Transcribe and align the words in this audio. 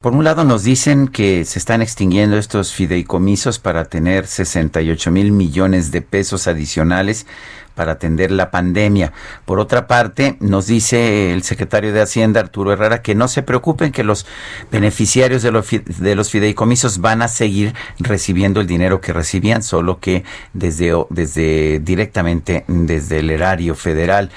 Por 0.00 0.14
un 0.14 0.22
lado 0.22 0.44
nos 0.44 0.62
dicen 0.62 1.08
que 1.08 1.44
se 1.44 1.58
están 1.58 1.82
extinguiendo 1.82 2.38
estos 2.38 2.72
fideicomisos 2.72 3.58
para 3.58 3.86
tener 3.86 4.28
68 4.28 5.10
mil 5.10 5.32
millones 5.32 5.90
de 5.90 6.02
pesos 6.02 6.46
adicionales 6.46 7.26
para 7.74 7.94
atender 7.94 8.30
la 8.30 8.52
pandemia. 8.52 9.12
Por 9.44 9.58
otra 9.58 9.88
parte, 9.88 10.36
nos 10.38 10.68
dice 10.68 11.32
el 11.32 11.42
secretario 11.42 11.92
de 11.92 12.00
Hacienda, 12.00 12.38
Arturo 12.38 12.72
Herrera, 12.72 13.02
que 13.02 13.16
no 13.16 13.26
se 13.26 13.42
preocupen 13.42 13.90
que 13.90 14.04
los 14.04 14.24
beneficiarios 14.70 15.42
de 15.42 15.50
los, 15.50 15.66
de 15.68 16.14
los 16.14 16.30
fideicomisos 16.30 17.00
van 17.00 17.20
a 17.20 17.26
seguir 17.26 17.74
recibiendo 17.98 18.60
el 18.60 18.68
dinero 18.68 19.00
que 19.00 19.12
recibían, 19.12 19.64
solo 19.64 19.98
que 19.98 20.22
desde, 20.52 20.92
desde 21.10 21.80
directamente 21.80 22.64
desde 22.68 23.18
el 23.18 23.30
erario 23.30 23.74
federal. 23.74 24.30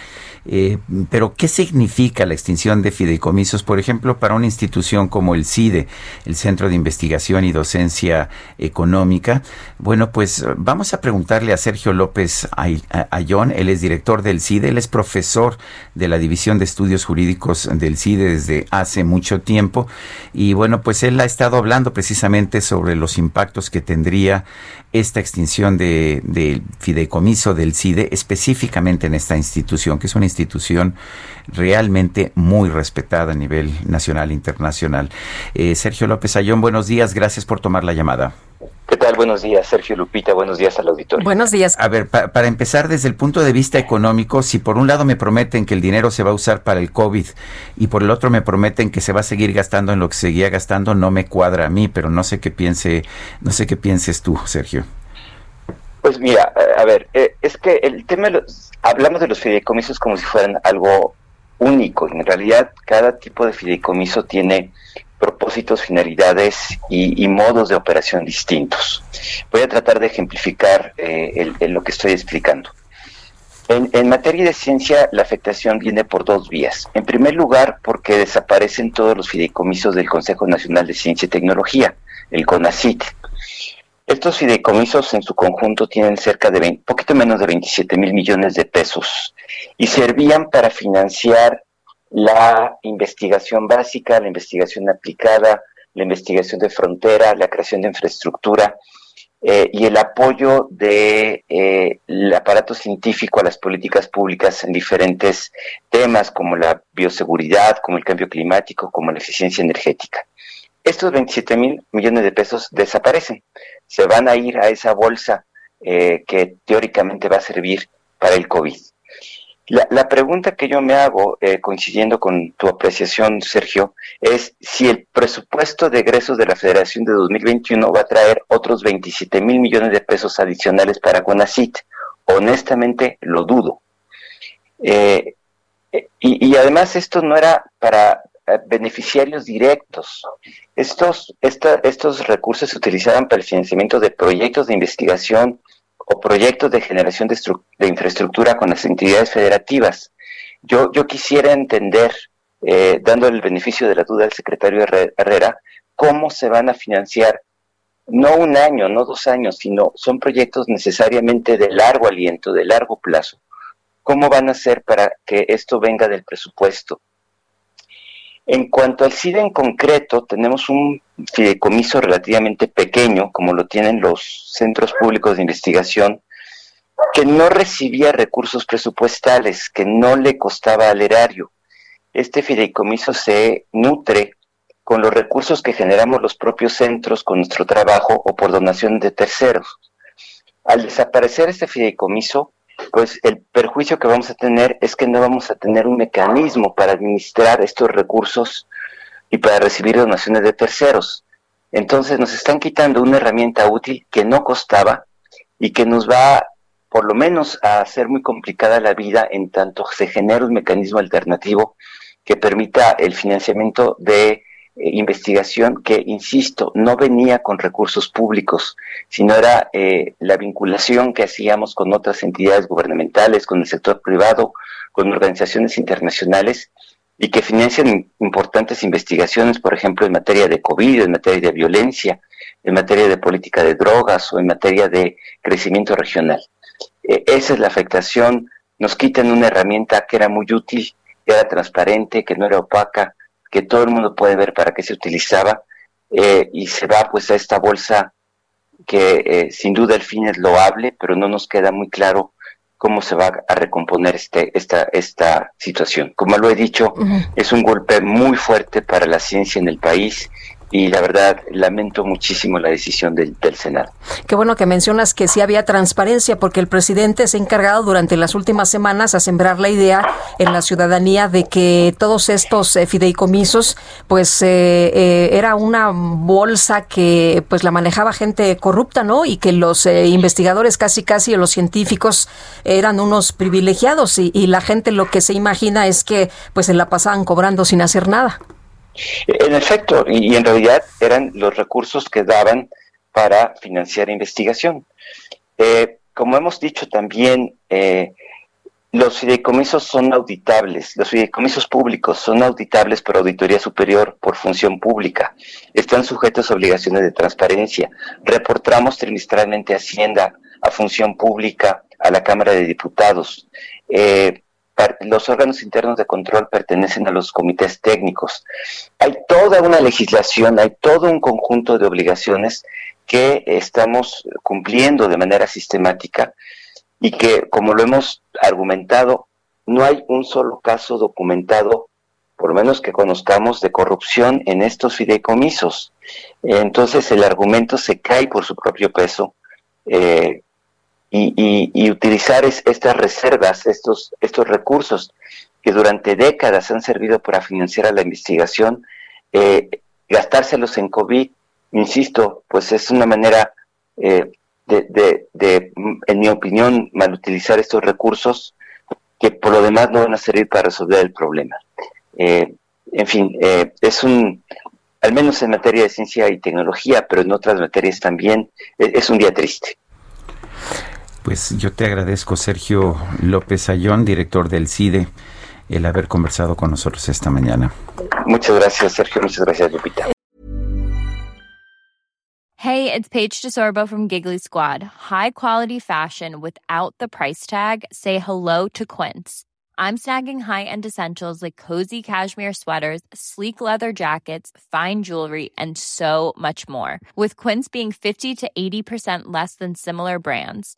Eh, 0.46 0.80
pero, 1.10 1.36
¿qué 1.36 1.48
significa 1.48 2.26
la 2.26 2.34
extinción 2.34 2.82
de 2.82 2.92
fideicomisos, 2.92 3.62
por 3.64 3.80
ejemplo, 3.80 4.20
para 4.20 4.34
una 4.34 4.46
institución 4.46 5.08
como 5.08 5.36
el 5.36 5.46
CIDE, 5.46 5.88
el 6.26 6.36
Centro 6.36 6.68
de 6.68 6.76
Investigación 6.76 7.44
y 7.44 7.52
Docencia 7.52 8.30
Económica? 8.58 9.44
Bueno, 9.78 10.12
pues 10.12 10.46
vamos 10.58 10.94
a 10.94 11.02
preguntarle 11.02 11.54
a 11.54 11.58
Sergio 11.58 11.94
López 11.94 12.48
Ayón, 12.56 13.52
él 13.52 13.70
es 13.70 13.82
director 13.82 14.24
del 14.24 14.42
CIDE, 14.42 14.70
él 14.70 14.78
es 14.78 14.88
profesor 14.88 15.58
de 15.96 16.08
la 16.08 16.18
División 16.18 16.58
de 16.58 16.66
Estudios 16.66 17.06
Jurídicos 17.06 17.70
del 17.72 17.98
CIDE 17.98 18.32
desde 18.32 18.66
hace 18.72 19.04
mucho 19.04 19.42
tiempo 19.42 19.88
y 20.34 20.54
bueno, 20.54 20.82
pues 20.82 21.04
él 21.04 21.20
ha 21.20 21.26
estado 21.26 21.58
hablando 21.58 21.94
precisamente 21.94 22.62
sobre 22.62 22.96
los 22.96 23.18
impactos 23.18 23.70
que 23.70 23.82
tendría 23.82 24.46
esta 24.94 25.20
extinción 25.20 25.78
del 25.78 26.22
de 26.24 26.62
fideicomiso 26.80 27.54
del 27.54 27.74
CIDE, 27.74 28.10
específicamente 28.12 29.08
en 29.08 29.14
esta 29.14 29.38
institución, 29.38 30.00
que 30.00 30.08
es 30.08 30.16
una 30.16 30.26
institución 30.32 30.96
realmente 31.48 32.32
muy 32.36 32.70
respetada 32.70 33.34
a 33.34 33.36
nivel 33.36 33.72
nacional 33.86 34.32
e 34.32 34.34
internacional. 34.34 35.10
Eh, 35.54 35.76
Sergio 35.76 36.08
López 36.08 36.36
Ayón, 36.36 36.62
buenos 36.62 36.88
días, 36.88 37.14
gracias 37.14 37.46
por 37.46 37.60
tomar 37.60 37.84
la 37.84 37.94
llamada. 37.94 38.34
¿Qué 38.92 38.98
tal? 38.98 39.16
Buenos 39.16 39.42
días, 39.42 39.66
Sergio 39.68 39.96
Lupita. 39.96 40.34
Buenos 40.34 40.58
días 40.58 40.78
al 40.78 40.90
auditorio. 40.90 41.24
Buenos 41.24 41.50
días. 41.50 41.78
A 41.80 41.88
ver, 41.88 42.10
para 42.10 42.48
empezar 42.48 42.90
desde 42.90 43.08
el 43.08 43.16
punto 43.16 43.40
de 43.40 43.54
vista 43.54 43.80
económico, 43.80 44.44
si 44.44 44.60
por 44.60 44.78
un 44.78 44.86
lado 44.86 45.06
me 45.06 45.16
prometen 45.16 45.66
que 45.66 45.74
el 45.74 45.80
dinero 45.80 46.12
se 46.12 46.24
va 46.24 46.32
a 46.32 46.34
usar 46.34 46.64
para 46.64 46.82
el 46.82 46.92
COVID 46.92 47.26
y 47.78 47.88
por 47.88 48.04
el 48.04 48.12
otro 48.12 48.30
me 48.30 48.42
prometen 48.42 48.90
que 48.90 49.00
se 49.00 49.14
va 49.14 49.22
a 49.22 49.24
seguir 49.24 49.54
gastando 49.54 49.94
en 49.94 50.00
lo 50.00 50.10
que 50.10 50.16
seguía 50.16 50.50
gastando, 50.50 50.94
no 50.94 51.10
me 51.10 51.26
cuadra 51.26 51.68
a 51.68 51.70
mí, 51.70 51.88
pero 51.88 52.10
no 52.10 52.26
sé 52.26 52.42
qué 52.42 52.52
piense, 52.52 53.04
no 53.40 53.52
sé 53.52 53.66
qué 53.66 53.78
pienses 53.78 54.22
tú, 54.22 54.38
Sergio. 54.44 54.84
Pues 56.02 56.20
mira, 56.20 56.52
a 56.78 56.84
ver, 56.84 57.08
eh, 57.14 57.36
es 57.42 57.58
que 57.58 57.76
el 57.84 58.06
tema, 58.06 58.28
de 58.28 58.42
los, 58.42 58.72
hablamos 58.82 59.22
de 59.22 59.28
los 59.28 59.40
fideicomisos 59.40 60.00
como 60.00 60.18
si 60.18 60.26
fueran 60.26 60.60
algo 60.64 61.16
único. 61.60 62.10
En 62.10 62.26
realidad, 62.26 62.72
cada 62.86 63.18
tipo 63.18 63.46
de 63.46 63.54
fideicomiso 63.54 64.26
tiene 64.26 64.72
propósitos, 65.20 65.84
finalidades 65.84 66.80
y, 66.90 67.28
modos 67.28 67.70
de 67.70 67.76
operación 67.76 68.26
distintos. 68.26 69.04
Voy 69.52 69.62
a 69.62 69.70
tratar 69.70 70.00
de 70.00 70.08
ejemplificar 70.08 70.94
eh, 70.98 71.54
lo 71.70 71.84
que 71.84 71.92
estoy 71.92 72.12
explicando. 72.14 72.72
En, 73.68 73.90
en, 73.94 74.10
materia 74.10 74.44
de 74.44 74.54
ciencia, 74.54 75.08
la 75.12 75.22
afectación 75.22 75.78
viene 75.78 76.04
por 76.04 76.26
dos 76.26 76.50
vías. 76.50 76.90
En 76.96 77.06
primer 77.06 77.36
lugar, 77.36 77.78
porque 77.84 78.18
desaparecen 78.18 78.92
todos 78.92 79.16
los 79.16 79.30
fideicomisos 79.30 79.94
del 79.94 80.10
Consejo 80.10 80.48
Nacional 80.48 80.88
de 80.88 80.96
Ciencia 80.96 81.28
y 81.28 81.30
Tecnología, 81.30 81.94
el 82.32 82.44
CONACIT. 82.48 83.04
Estos 84.12 84.40
fideicomisos 84.40 85.14
en 85.14 85.24
su 85.24 85.34
conjunto 85.34 85.88
tienen 85.88 86.18
cerca 86.18 86.52
de 86.52 86.60
20, 86.60 86.84
poquito 86.84 87.16
menos 87.16 87.40
de 87.40 87.46
27 87.46 87.98
mil 87.98 88.14
millones 88.14 88.56
de 88.56 88.66
pesos 88.66 89.34
y 89.78 89.88
servían 89.88 90.50
para 90.50 90.70
financiar 90.70 91.64
la 92.10 92.78
investigación 92.82 93.70
básica, 93.70 94.20
la 94.20 94.28
investigación 94.28 94.90
aplicada, 94.90 95.64
la 95.94 96.04
investigación 96.04 96.60
de 96.60 96.70
frontera, 96.70 97.34
la 97.36 97.48
creación 97.48 97.84
de 97.84 97.88
infraestructura 97.88 98.76
eh, 99.42 99.70
y 99.72 99.86
el 99.86 99.96
apoyo 99.96 100.68
del 100.70 101.46
de, 101.48 102.00
eh, 102.10 102.36
aparato 102.36 102.74
científico 102.74 103.40
a 103.40 103.46
las 103.46 103.58
políticas 103.58 104.10
públicas 104.10 104.66
en 104.66 104.74
diferentes 104.74 105.54
temas 105.90 106.32
como 106.32 106.58
la 106.58 106.84
bioseguridad, 106.92 107.78
como 107.82 107.98
el 107.98 108.04
cambio 108.04 108.28
climático, 108.28 108.92
como 108.92 109.10
la 109.14 109.20
eficiencia 109.20 109.64
energética. 109.64 110.28
Estos 110.92 111.14
27 111.14 111.56
mil 111.56 111.82
millones 111.94 112.22
de 112.22 112.34
pesos 112.34 112.68
desaparecen, 112.70 113.42
se 113.88 114.06
van 114.08 114.28
a 114.28 114.36
ir 114.36 114.58
a 114.58 114.68
esa 114.68 114.94
bolsa 114.94 115.46
eh, 115.80 116.26
que 116.28 116.58
teóricamente 116.66 117.30
va 117.30 117.38
a 117.38 117.42
servir 117.42 117.88
para 118.20 118.36
el 118.36 118.50
COVID. 118.50 118.76
La, 119.68 120.10
pregunta 120.10 120.54
que 120.58 120.68
yo 120.68 120.82
me 120.82 120.96
hago, 120.96 121.38
eh, 121.40 121.62
coincidiendo 121.62 122.20
con 122.20 122.52
tu 122.58 122.68
apreciación, 122.68 123.42
Sergio, 123.42 123.96
es 124.20 124.54
si 124.60 124.90
el 124.90 125.08
presupuesto 125.14 125.90
de 125.90 126.00
egresos 126.00 126.38
de 126.38 126.46
la 126.46 126.58
Federación 126.58 127.06
de 127.06 127.14
2021 127.14 127.90
va 127.90 128.02
a 128.02 128.12
traer 128.14 128.44
otros 128.50 128.84
27 128.84 129.40
mil 129.40 129.62
millones 129.62 129.94
de 129.94 130.02
pesos 130.02 130.42
adicionales 130.42 131.00
para 131.00 131.24
CONACIT. 131.24 131.78
Honestamente, 132.26 133.18
lo 133.22 133.46
dudo. 133.46 133.80
Eh, 134.84 135.36
y, 136.20 136.54
además 136.58 136.98
esto 136.98 137.22
no 137.22 137.38
era 137.38 137.64
para 137.80 138.24
beneficiarios 138.68 139.46
directos. 139.46 140.24
Estos, 140.76 141.34
estos 141.42 142.28
recursos 142.28 142.70
se 142.70 142.78
utilizaban 142.78 143.28
para 143.28 143.42
el 143.42 143.48
financiamiento 143.48 144.00
de 144.00 144.12
proyectos 144.12 144.68
de 144.68 144.74
investigación 144.74 145.62
o 145.98 146.20
proyectos 146.20 146.72
de 146.72 146.82
generación 146.82 147.28
de, 147.28 147.88
infraestructura 147.88 148.58
con 148.58 148.70
las 148.70 148.86
entidades 148.86 149.32
federativas. 149.32 150.12
Yo, 150.62 150.92
yo 150.92 151.08
quisiera 151.08 151.54
entender, 151.54 152.14
eh, 152.62 153.00
dando 153.02 153.28
el 153.28 153.42
beneficio 153.42 153.88
de 153.88 153.96
la 153.96 154.04
duda 154.04 154.26
al 154.26 154.34
secretario 154.34 154.86
Herrera, 155.18 155.60
cómo 155.96 156.30
se 156.30 156.50
van 156.50 156.70
a 156.70 156.74
financiar, 156.74 157.42
no 158.08 158.36
un 158.36 158.58
año, 158.58 158.90
no 158.90 159.06
dos 159.06 159.28
años, 159.28 159.58
sino 159.58 159.94
son 159.96 160.20
proyectos 160.20 160.68
necesariamente 160.68 161.58
de 161.58 161.70
largo 161.70 162.08
aliento, 162.08 162.52
de 162.52 162.66
largo 162.66 163.00
plazo. 163.00 163.40
¿Cómo 164.04 164.30
van 164.30 164.50
a 164.50 164.54
hacer 164.54 164.82
para 164.82 165.14
que 165.26 165.46
esto 165.48 165.80
venga 165.80 166.08
del 166.08 166.24
presupuesto? 166.24 167.02
En 168.46 168.70
cuanto 168.70 169.06
al 169.06 169.12
CIDE 169.12 169.40
en 169.40 169.52
concreto, 169.52 170.26
tenemos 170.26 170.68
un 170.70 171.02
fideicomiso 171.32 172.02
relativamente 172.02 172.68
pequeño, 172.68 173.32
como 173.32 173.54
lo 173.54 173.68
tienen 173.68 174.02
los 174.02 174.52
centros 174.54 174.94
públicos 175.00 175.36
de 175.36 175.44
investigación, 175.44 176.22
que 177.14 177.26
no 177.26 177.50
recibía 177.50 178.12
recursos 178.12 178.66
presupuestales, 178.66 179.70
que 179.70 179.86
no 179.86 180.16
le 180.16 180.38
costaba 180.38 180.90
al 180.90 181.02
erario. 181.02 181.52
Este 182.14 182.42
fideicomiso 182.42 183.14
se 183.14 183.68
nutre 183.72 184.34
con 184.84 185.02
los 185.02 185.14
recursos 185.14 185.62
que 185.62 185.74
generamos 185.74 186.22
los 186.22 186.36
propios 186.36 186.74
centros 186.74 187.24
con 187.24 187.38
nuestro 187.38 187.66
trabajo 187.66 188.22
o 188.26 188.36
por 188.36 188.52
donación 188.52 189.00
de 189.00 189.12
terceros. 189.12 189.78
Al 190.64 190.84
desaparecer 190.84 191.50
este 191.50 191.68
fideicomiso, 191.68 192.54
pues 192.92 193.20
el 193.24 193.42
perjuicio 193.42 194.00
que 194.00 194.08
vamos 194.08 194.30
a 194.30 194.36
tener 194.36 194.78
es 194.82 194.96
que 194.96 195.08
no 195.08 195.20
vamos 195.20 195.52
a 195.52 195.56
tener 195.56 195.88
un 195.88 195.98
mecanismo 195.98 196.74
para 196.76 196.94
administrar 196.94 197.62
estos 197.62 197.90
recursos 197.90 198.68
y 199.30 199.38
para 199.38 199.60
recibir 199.60 199.98
donaciones 199.98 200.44
de 200.44 200.54
terceros. 200.54 201.26
Entonces 201.72 202.20
nos 202.20 202.34
están 202.34 202.60
quitando 202.60 203.02
una 203.02 203.18
herramienta 203.18 203.70
útil 203.70 204.06
que 204.10 204.26
no 204.26 204.44
costaba 204.44 205.06
y 205.60 205.72
que 205.72 205.86
nos 205.86 206.10
va 206.10 206.46
por 206.90 207.06
lo 207.06 207.14
menos 207.14 207.58
a 207.62 207.80
hacer 207.80 208.10
muy 208.10 208.22
complicada 208.22 208.82
la 208.82 208.94
vida 208.94 209.26
en 209.32 209.50
tanto 209.50 209.86
se 209.96 210.08
genera 210.08 210.46
un 210.46 210.54
mecanismo 210.54 211.00
alternativo 211.00 211.78
que 212.26 212.36
permita 212.36 212.92
el 212.92 213.16
financiamiento 213.16 213.96
de 214.00 214.44
investigación 214.84 215.84
que, 215.84 216.04
insisto, 216.06 216.72
no 216.76 216.96
venía 216.96 217.40
con 217.40 217.60
recursos 217.60 218.10
públicos, 218.10 218.76
sino 219.10 219.36
era 219.36 219.70
eh, 219.74 220.16
la 220.20 220.38
vinculación 220.38 221.14
que 221.14 221.24
hacíamos 221.24 221.76
con 221.76 221.94
otras 221.94 222.24
entidades 222.24 222.68
gubernamentales, 222.68 223.46
con 223.46 223.60
el 223.60 223.68
sector 223.68 224.02
privado, 224.02 224.54
con 224.92 225.12
organizaciones 225.12 225.78
internacionales 225.78 226.72
y 227.18 227.30
que 227.30 227.42
financian 227.42 228.12
importantes 228.20 228.84
investigaciones, 228.84 229.60
por 229.60 229.74
ejemplo, 229.74 230.06
en 230.06 230.14
materia 230.14 230.48
de 230.48 230.62
COVID, 230.62 231.04
en 231.04 231.12
materia 231.12 231.50
de 231.50 231.52
violencia, 231.52 232.20
en 232.64 232.74
materia 232.74 233.08
de 233.08 233.18
política 233.18 233.64
de 233.64 233.76
drogas 233.76 234.34
o 234.34 234.40
en 234.40 234.48
materia 234.48 234.88
de 234.88 235.18
crecimiento 235.42 235.96
regional. 235.96 236.42
E, 237.04 237.24
esa 237.28 237.54
es 237.54 237.60
la 237.60 237.68
afectación. 237.68 238.50
Nos 238.80 238.96
quitan 238.96 239.32
una 239.32 239.48
herramienta 239.48 240.06
que 240.08 240.16
era 240.16 240.30
muy 240.30 240.46
útil, 240.52 240.94
que 241.26 241.34
era 241.34 241.48
transparente, 241.48 242.26
que 242.26 242.36
no 242.36 242.46
era 242.48 242.60
opaca, 242.60 243.16
que 243.52 243.62
todo 243.62 243.84
el 243.84 243.90
mundo 243.90 244.16
puede 244.16 244.36
ver 244.36 244.54
para 244.54 244.74
qué 244.74 244.82
se 244.82 244.94
utilizaba 244.94 245.64
eh, 246.10 246.50
y 246.54 246.68
se 246.68 246.88
va 246.88 247.10
pues 247.12 247.30
a 247.30 247.36
esta 247.36 247.60
bolsa 247.60 248.14
que 248.88 249.24
eh, 249.26 249.52
sin 249.52 249.74
duda 249.74 249.96
el 249.96 250.02
fin 250.02 250.28
es 250.28 250.38
loable, 250.38 250.96
pero 251.00 251.16
no 251.16 251.28
nos 251.28 251.48
queda 251.48 251.72
muy 251.72 251.90
claro 251.90 252.34
cómo 252.78 253.02
se 253.04 253.14
va 253.14 253.44
a 253.48 253.54
recomponer 253.54 254.16
este, 254.16 254.58
esta, 254.58 254.88
esta 254.92 255.52
situación. 255.58 256.14
Como 256.16 256.38
lo 256.40 256.50
he 256.50 256.56
dicho, 256.56 256.96
es 257.36 257.52
un 257.52 257.62
golpe 257.62 258.02
muy 258.02 258.36
fuerte 258.38 258.82
para 258.82 259.06
la 259.06 259.20
ciencia 259.20 259.60
en 259.60 259.68
el 259.68 259.78
país 259.78 260.32
y 260.72 260.88
la 260.88 261.02
verdad 261.02 261.42
lamento 261.52 262.06
muchísimo 262.06 262.58
la 262.58 262.70
decisión 262.70 263.14
del, 263.14 263.36
Senado. 263.54 263.92
Qué 264.28 264.36
bueno 264.36 264.56
que 264.56 264.66
mencionas 264.66 265.14
que 265.14 265.28
sí 265.28 265.42
había 265.42 265.66
transparencia 265.66 266.40
porque 266.40 266.62
el 266.62 266.68
presidente 266.68 267.28
se 267.28 267.38
ha 267.38 267.40
encargado 267.40 267.84
durante 267.84 268.16
las 268.16 268.34
últimas 268.34 268.70
semanas 268.70 269.14
a 269.14 269.20
sembrar 269.20 269.60
la 269.60 269.68
idea 269.68 270.08
en 270.40 270.54
la 270.54 270.62
ciudadanía 270.62 271.28
de 271.28 271.44
que 271.44 271.94
todos 271.98 272.30
estos 272.30 272.76
eh, 272.78 272.86
fideicomisos 272.86 273.78
pues 274.08 274.42
eh, 274.42 274.92
eh, 274.94 275.30
era 275.34 275.56
una 275.56 275.92
bolsa 275.92 276.84
que 276.84 277.44
pues 277.50 277.64
la 277.64 277.72
manejaba 277.72 278.14
gente 278.14 278.56
corrupta, 278.58 279.04
¿no? 279.04 279.26
Y 279.26 279.38
que 279.38 279.52
los 279.52 279.86
investigadores 279.86 280.78
casi 280.78 281.04
casi 281.04 281.36
los 281.36 281.52
científicos 281.52 282.30
eran 282.64 283.00
unos 283.00 283.34
privilegiados 283.34 284.18
y, 284.18 284.32
y 284.34 284.48
la 284.48 284.62
gente 284.62 284.92
lo 284.92 285.10
que 285.10 285.20
se 285.20 285.34
imagina 285.34 285.88
es 285.88 286.04
que 286.04 286.30
pues 286.54 286.68
se 286.68 286.74
la 286.74 286.90
pasaban 286.90 287.26
cobrando 287.26 287.66
sin 287.66 287.82
hacer 287.82 288.08
nada. 288.08 288.40
En 289.28 289.56
efecto, 289.56 290.06
y, 290.08 290.36
en 290.36 290.44
realidad 290.44 290.84
eran 291.00 291.32
los 291.34 291.56
recursos 291.56 292.10
que 292.10 292.24
daban 292.24 292.70
para 293.12 293.54
financiar 293.62 294.10
investigación. 294.10 294.86
Eh, 295.58 296.00
como 296.14 296.38
hemos 296.38 296.60
dicho 296.60 296.88
también, 296.88 297.56
eh, 297.70 298.14
los 298.92 299.20
fideicomisos 299.20 299.84
son 299.84 300.14
auditables, 300.14 300.98
los 300.98 301.10
fideicomisos 301.10 301.68
públicos 301.68 302.20
son 302.20 302.44
auditables 302.44 303.02
por 303.02 303.18
auditoría 303.18 303.60
superior 303.60 304.18
por 304.20 304.36
función 304.36 304.80
pública, 304.80 305.34
están 305.74 306.04
sujetos 306.04 306.52
a 306.52 306.56
obligaciones 306.56 307.02
de 307.04 307.12
transparencia, 307.12 307.90
reportamos 308.24 308.98
trimestralmente 308.98 309.74
a 309.74 309.78
Hacienda, 309.78 310.34
a 310.62 310.72
función 310.72 311.16
pública, 311.16 311.84
a 312.00 312.12
la 312.12 312.24
Cámara 312.24 312.52
de 312.52 312.66
Diputados. 312.66 313.48
Eh, 313.88 314.44
los 315.02 315.30
órganos 315.30 315.64
internos 315.64 315.98
de 315.98 316.06
control 316.06 316.48
pertenecen 316.50 317.08
a 317.08 317.12
los 317.12 317.32
comités 317.32 317.82
técnicos. 317.82 318.44
Hay 319.00 319.18
toda 319.28 319.62
una 319.62 319.80
legislación, 319.80 320.60
hay 320.60 320.76
todo 320.80 321.10
un 321.10 321.20
conjunto 321.20 321.78
de 321.78 321.88
obligaciones 321.88 322.64
que 323.06 323.44
estamos 323.46 324.28
cumpliendo 324.44 325.08
de 325.08 325.18
manera 325.18 325.48
sistemática 325.48 326.34
y 327.00 327.12
que, 327.12 327.50
como 327.50 327.74
lo 327.74 327.84
hemos 327.84 328.22
argumentado, 328.42 329.28
no 329.66 329.84
hay 329.84 330.04
un 330.08 330.24
solo 330.24 330.60
caso 330.60 330.98
documentado, 330.98 331.90
por 332.36 332.50
lo 332.50 332.56
menos 332.56 332.82
que 332.82 332.92
conozcamos, 332.92 333.62
de 333.62 333.72
corrupción 333.72 334.42
en 334.46 334.62
estos 334.62 334.96
fideicomisos. 334.96 335.94
Entonces 336.44 337.12
el 337.12 337.24
argumento 337.24 337.78
se 337.78 338.00
cae 338.00 338.28
por 338.28 338.46
su 338.46 338.56
propio 338.56 338.92
peso. 338.92 339.36
Eh, 339.86 340.42
y, 341.12 341.92
utilizar 341.92 342.46
estas 342.46 342.96
reservas, 342.96 343.68
estos, 343.68 344.16
estos 344.22 344.48
recursos 344.48 345.14
que 345.62 345.74
durante 345.74 346.16
décadas 346.16 346.72
han 346.72 346.82
servido 346.82 347.20
para 347.20 347.42
financiar 347.42 347.88
a 347.88 347.92
la 347.92 348.02
investigación, 348.02 348.86
eh, 349.34 349.70
gastárselos 350.08 350.78
en 350.78 350.88
COVID, 350.88 351.30
insisto, 351.74 352.44
pues 352.48 352.72
es 352.72 352.90
una 352.92 353.06
manera 353.06 353.54
eh, 353.98 354.32
de, 354.66 355.28
de, 355.34 355.74
en 356.08 356.20
mi 356.20 356.30
opinión, 356.30 356.90
mal 356.94 357.14
utilizar 357.14 357.60
estos 357.60 357.84
recursos 357.84 358.56
que 359.20 359.32
por 359.32 359.52
lo 359.52 359.62
demás 359.62 359.92
no 359.92 360.00
van 360.00 360.14
a 360.14 360.18
servir 360.18 360.48
para 360.48 360.64
resolver 360.64 361.00
el 361.00 361.12
problema. 361.12 361.58
Eh, 362.18 362.54
en 362.94 363.08
fin, 363.08 363.38
es 363.40 364.04
un, 364.04 364.44
al 365.02 365.14
menos 365.14 365.42
en 365.42 365.52
materia 365.52 365.84
de 365.84 365.90
ciencia 365.90 366.30
y 366.30 366.40
tecnología, 366.40 367.06
pero 367.08 367.22
en 367.22 367.32
otras 367.32 367.60
materias 367.60 368.00
también, 368.00 368.50
es 368.78 369.10
un 369.10 369.18
día 369.18 369.34
triste. 369.34 369.78
Pues 371.24 371.56
yo 371.58 371.72
te 371.72 371.86
agradezco, 371.86 372.36
Sergio 372.36 372.98
López 373.22 373.70
Ayón, 373.70 374.06
director 374.06 374.50
del 374.50 374.68
CIDE, 374.68 375.08
el 375.70 375.86
haber 375.86 376.08
conversado 376.08 376.56
con 376.56 376.72
nosotros 376.72 377.08
esta 377.10 377.30
mañana. 377.30 377.72
Muchas 378.26 378.56
gracias, 378.56 378.94
Sergio. 378.94 379.22
Muchas 379.22 379.46
gracias, 379.46 379.72
Lupita. 379.72 380.12
Hey, 382.58 382.94
it's 382.94 383.10
Paige 383.10 383.42
DeSorbo 383.42 383.88
from 383.88 384.08
Giggly 384.08 384.38
Squad. 384.38 384.84
High 384.84 385.32
quality 385.32 385.80
fashion 385.80 386.42
without 386.42 386.94
the 387.00 387.08
price 387.08 387.48
tag. 387.48 387.86
Say 387.92 388.20
hello 388.20 388.68
to 388.74 388.86
Quince. 388.86 389.46
I'm 389.80 389.98
snagging 389.98 390.42
high-end 390.42 390.86
essentials 390.86 391.42
like 391.42 391.56
cozy 391.56 392.04
cashmere 392.04 392.54
sweaters, 392.54 393.02
sleek 393.16 393.62
leather 393.62 393.92
jackets, 393.92 394.52
fine 394.72 395.02
jewelry, 395.02 395.50
and 395.58 395.76
so 395.76 396.34
much 396.38 396.70
more. 396.70 397.00
With 397.16 397.36
Quince 397.36 397.68
being 397.68 397.92
50 397.92 398.36
to 398.36 398.52
80% 398.56 399.24
less 399.26 399.56
than 399.56 399.74
similar 399.74 400.20
brands 400.20 400.78